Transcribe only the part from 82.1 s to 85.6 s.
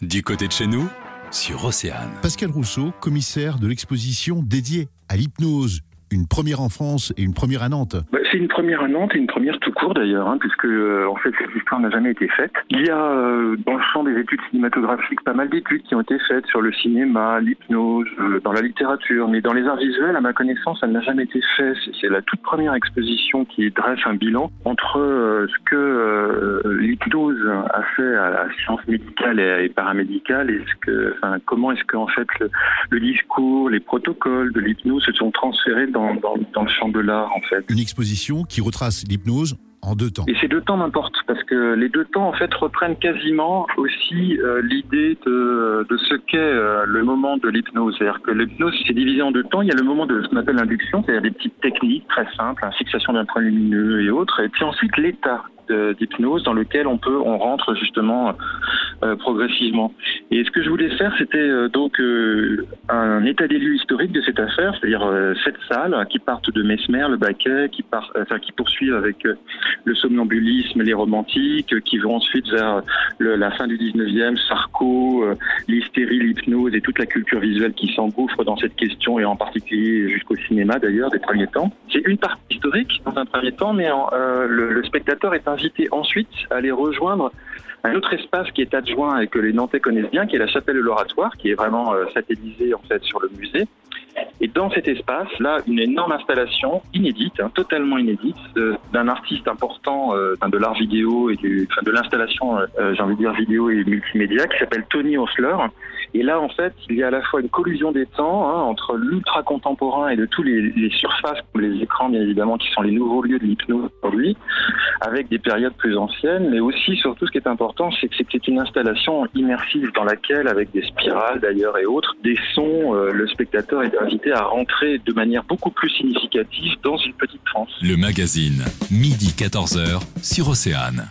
partie historique dans un premier temps, mais le, le spectateur est